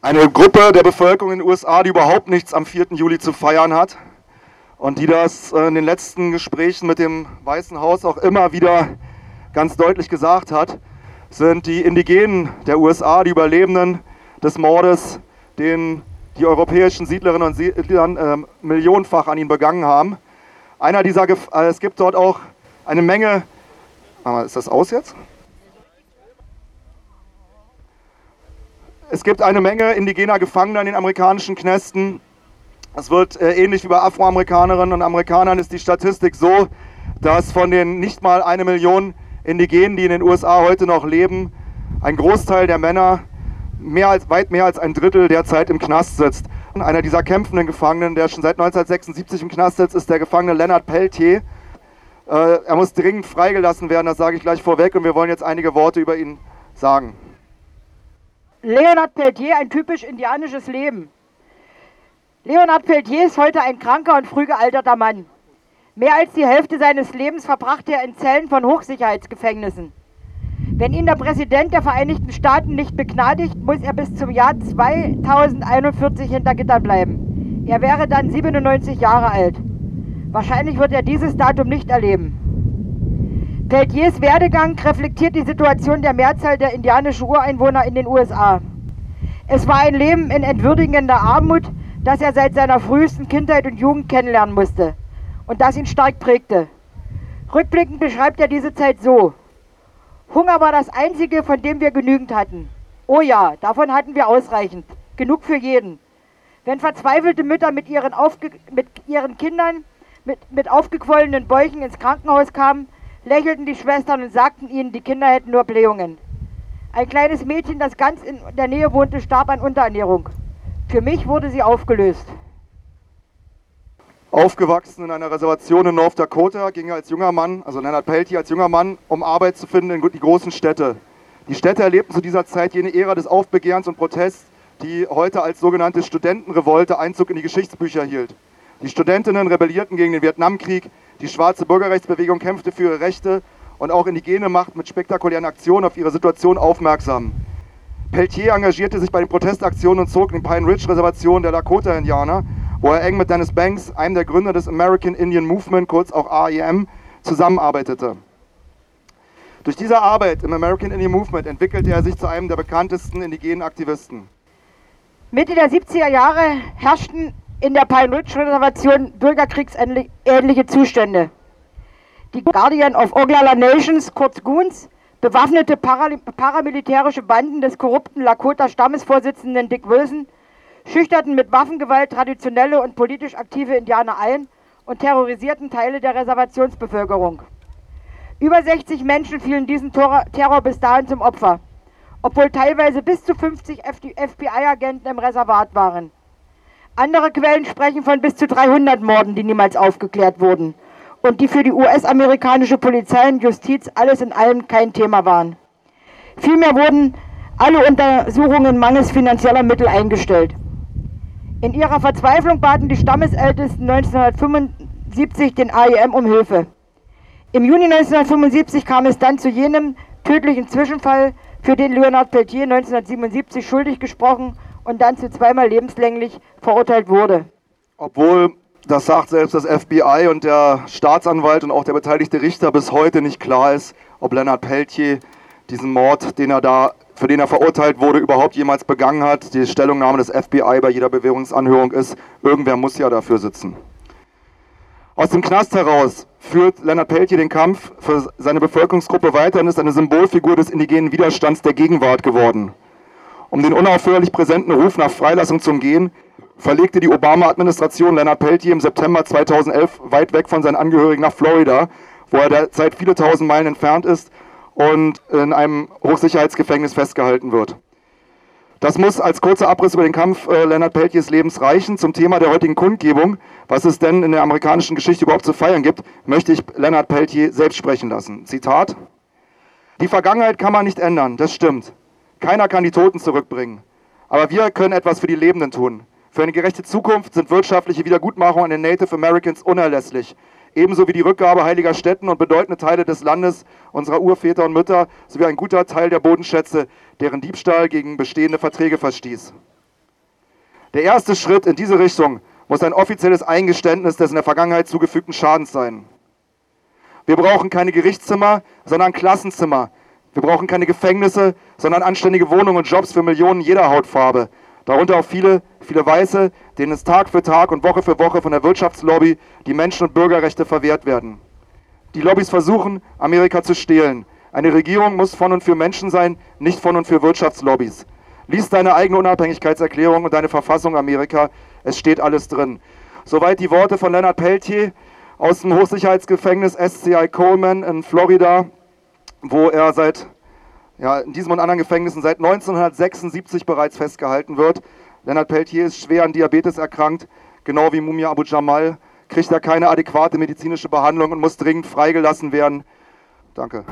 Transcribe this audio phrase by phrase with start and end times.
[0.00, 2.86] Eine Gruppe der Bevölkerung in den USA, die überhaupt nichts am 4.
[2.90, 3.98] Juli zu feiern hat
[4.76, 8.90] und die das äh, in den letzten Gesprächen mit dem Weißen Haus auch immer wieder
[9.52, 10.78] ganz deutlich gesagt hat,
[11.30, 13.98] sind die Indigenen der USA, die Überlebenden
[14.40, 15.18] des Mordes,
[15.58, 16.02] den
[16.38, 20.16] die europäischen Siedlerinnen und Siedler äh, millionenfach an ihn begangen haben.
[20.78, 22.38] Einer dieser, Gef äh, es gibt dort auch
[22.84, 23.42] eine Menge,
[24.44, 25.16] ist das aus jetzt?
[29.10, 32.20] Es gibt eine Menge indigener Gefangener in den amerikanischen Knästen.
[32.94, 36.68] Es wird äh, ähnlich wie bei Afroamerikanerinnen und Amerikanern ist die Statistik so,
[37.18, 41.54] dass von den nicht mal eine Million Indigenen, die in den USA heute noch leben,
[42.02, 43.20] ein Großteil der Männer,
[43.78, 46.44] mehr als, weit mehr als ein Drittel derzeit im Knast sitzt.
[46.74, 50.84] Einer dieser kämpfenden Gefangenen, der schon seit 1976 im Knast sitzt, ist der Gefangene Leonard
[50.84, 51.40] Peltier.
[52.26, 55.42] Äh, er muss dringend freigelassen werden, das sage ich gleich vorweg und wir wollen jetzt
[55.42, 56.38] einige Worte über ihn
[56.74, 57.14] sagen.
[58.68, 61.08] Leonard Peltier, ein typisch indianisches Leben.
[62.44, 65.24] Leonard Peltier ist heute ein kranker und früh gealterter Mann.
[65.94, 69.94] Mehr als die Hälfte seines Lebens verbrachte er in Zellen von Hochsicherheitsgefängnissen.
[70.76, 76.30] Wenn ihn der Präsident der Vereinigten Staaten nicht begnadigt, muss er bis zum Jahr 2041
[76.30, 77.64] hinter Gittern bleiben.
[77.66, 79.56] Er wäre dann 97 Jahre alt.
[80.30, 82.47] Wahrscheinlich wird er dieses Datum nicht erleben.
[83.68, 88.62] Peltiers Werdegang reflektiert die Situation der Mehrzahl der indianischen Ureinwohner in den USA.
[89.46, 91.64] Es war ein Leben in entwürdigender Armut,
[92.02, 94.94] das er seit seiner frühesten Kindheit und Jugend kennenlernen musste
[95.46, 96.68] und das ihn stark prägte.
[97.54, 99.34] Rückblickend beschreibt er diese Zeit so.
[100.32, 102.70] Hunger war das Einzige, von dem wir genügend hatten.
[103.06, 104.86] Oh ja, davon hatten wir ausreichend.
[105.16, 105.98] Genug für jeden.
[106.64, 108.14] Wenn verzweifelte Mütter mit ihren,
[108.72, 109.84] mit ihren Kindern
[110.24, 112.86] mit, mit aufgequollenen Bäuchen ins Krankenhaus kamen,
[113.24, 116.18] lächelten die Schwestern und sagten ihnen, die Kinder hätten nur Blähungen.
[116.92, 120.28] Ein kleines Mädchen, das ganz in der Nähe wohnte, starb an Unterernährung.
[120.88, 122.26] Für mich wurde sie aufgelöst.
[124.30, 128.38] Aufgewachsen in einer Reservation in North Dakota, ging er als junger Mann, also Leonard Peltier
[128.38, 130.96] als junger Mann, um Arbeit zu finden in die großen Städte.
[131.48, 134.46] Die Städte erlebten zu dieser Zeit jene Ära des Aufbegehrens und Protests,
[134.82, 138.34] die heute als sogenannte Studentenrevolte Einzug in die Geschichtsbücher hielt.
[138.82, 140.90] Die Studentinnen rebellierten gegen den Vietnamkrieg,
[141.20, 143.42] die schwarze Bürgerrechtsbewegung kämpfte für ihre Rechte
[143.78, 147.32] und auch Indigene machten mit spektakulären Aktionen auf ihre Situation aufmerksam.
[148.10, 152.42] Peltier engagierte sich bei den Protestaktionen und zog in die Pine Ridge Reservation der Lakota-Indianer,
[152.80, 156.30] wo er eng mit Dennis Banks, einem der Gründer des American Indian Movement, kurz auch
[156.30, 156.88] AIM,
[157.22, 158.16] zusammenarbeitete.
[159.64, 163.62] Durch diese Arbeit im American Indian Movement entwickelte er sich zu einem der bekanntesten indigenen
[163.62, 164.28] Aktivisten.
[165.30, 171.30] Mitte der 70er Jahre herrschten in der Pine Ridge Reservation bürgerkriegsähnliche Zustände.
[172.34, 174.88] Die Guardian of Oglala Nations, kurz Goons,
[175.20, 180.28] bewaffnete paramilitärische Banden des korrupten Lakota-Stammesvorsitzenden Dick Wilson,
[180.86, 184.46] schüchterten mit Waffengewalt traditionelle und politisch aktive Indianer ein
[184.86, 187.42] und terrorisierten Teile der Reservationsbevölkerung.
[188.38, 191.58] Über 60 Menschen fielen diesem Terror bis dahin zum Opfer,
[192.22, 196.12] obwohl teilweise bis zu 50 FBI-Agenten im Reservat waren.
[196.98, 200.74] Andere Quellen sprechen von bis zu 300 Morden, die niemals aufgeklärt wurden
[201.22, 205.54] und die für die US-amerikanische Polizei und Justiz alles in allem kein Thema waren.
[206.38, 207.14] Vielmehr wurden
[207.56, 210.56] alle Untersuchungen mangels finanzieller Mittel eingestellt.
[211.60, 216.66] In ihrer Verzweiflung baten die Stammesältesten 1975 den AIM um Hilfe.
[217.52, 219.94] Im Juni 1975 kam es dann zu jenem
[220.24, 221.32] tödlichen Zwischenfall,
[221.62, 224.56] für den Leonard Peltier 1977 schuldig gesprochen
[224.88, 227.44] und dann zu zweimal lebenslänglich verurteilt wurde.
[227.98, 228.54] Obwohl,
[228.86, 233.20] das sagt selbst das FBI und der Staatsanwalt und auch der beteiligte Richter bis heute
[233.20, 235.20] nicht klar ist, ob Leonard Peltier
[235.68, 239.52] diesen Mord, den er da, für den er verurteilt wurde, überhaupt jemals begangen hat.
[239.52, 243.76] Die Stellungnahme des FBI bei jeder Bewährungsanhörung ist, irgendwer muss ja dafür sitzen.
[245.16, 249.78] Aus dem Knast heraus führt Leonard Peltier den Kampf für seine Bevölkerungsgruppe weiter und ist
[249.78, 252.72] eine Symbolfigur des indigenen Widerstands der Gegenwart geworden.
[253.50, 256.10] Um den unaufhörlich präsenten Ruf nach Freilassung zu umgehen,
[256.58, 261.88] verlegte die Obama-Administration Leonard Peltier im September 2011 weit weg von seinen Angehörigen nach Florida,
[262.30, 264.30] wo er derzeit viele tausend Meilen entfernt ist
[264.74, 267.76] und in einem Hochsicherheitsgefängnis festgehalten wird.
[268.80, 271.98] Das muss als kurzer Abriss über den Kampf äh, Leonard Peltiers Lebens reichen.
[271.98, 275.82] Zum Thema der heutigen Kundgebung, was es denn in der amerikanischen Geschichte überhaupt zu feiern
[275.82, 278.46] gibt, möchte ich Leonard Peltier selbst sprechen lassen.
[278.46, 278.94] Zitat.
[280.00, 281.92] Die Vergangenheit kann man nicht ändern, das stimmt.
[282.40, 283.82] Keiner kann die Toten zurückbringen.
[284.28, 286.04] Aber wir können etwas für die Lebenden tun.
[286.30, 290.36] Für eine gerechte Zukunft sind wirtschaftliche Wiedergutmachungen an den Native Americans unerlässlich.
[290.74, 295.08] Ebenso wie die Rückgabe heiliger Städten und bedeutende Teile des Landes unserer Urväter und Mütter
[295.26, 296.86] sowie ein guter Teil der Bodenschätze,
[297.20, 299.54] deren Diebstahl gegen bestehende Verträge verstieß.
[300.94, 305.32] Der erste Schritt in diese Richtung muss ein offizielles Eingeständnis des in der Vergangenheit zugefügten
[305.32, 306.04] Schadens sein.
[307.26, 309.90] Wir brauchen keine Gerichtszimmer, sondern Klassenzimmer.
[310.38, 314.48] Wir brauchen keine Gefängnisse, sondern anständige Wohnungen und Jobs für Millionen jeder Hautfarbe.
[314.84, 318.52] Darunter auch viele, viele Weiße, denen es Tag für Tag und Woche für Woche von
[318.52, 319.36] der Wirtschaftslobby
[319.66, 321.40] die Menschen- und Bürgerrechte verwehrt werden.
[322.14, 324.26] Die Lobbys versuchen, Amerika zu stehlen.
[324.52, 328.06] Eine Regierung muss von und für Menschen sein, nicht von und für Wirtschaftslobbys.
[328.46, 331.50] Lies deine eigene Unabhängigkeitserklärung und deine Verfassung, Amerika.
[331.82, 332.78] Es steht alles drin.
[333.24, 334.92] Soweit die Worte von Leonard Peltier
[335.36, 338.66] aus dem Hochsicherheitsgefängnis SCI Coleman in Florida,
[339.42, 340.26] wo er seit
[340.98, 344.82] ja, in diesem und anderen Gefängnissen seit 1976 bereits festgehalten wird.
[345.24, 347.28] Leonard Peltier ist schwer an Diabetes erkrankt,
[347.64, 348.98] genau wie Mumia Abu Jamal,
[349.28, 352.84] kriegt er keine adäquate medizinische Behandlung und muss dringend freigelassen werden.
[353.54, 353.84] Danke.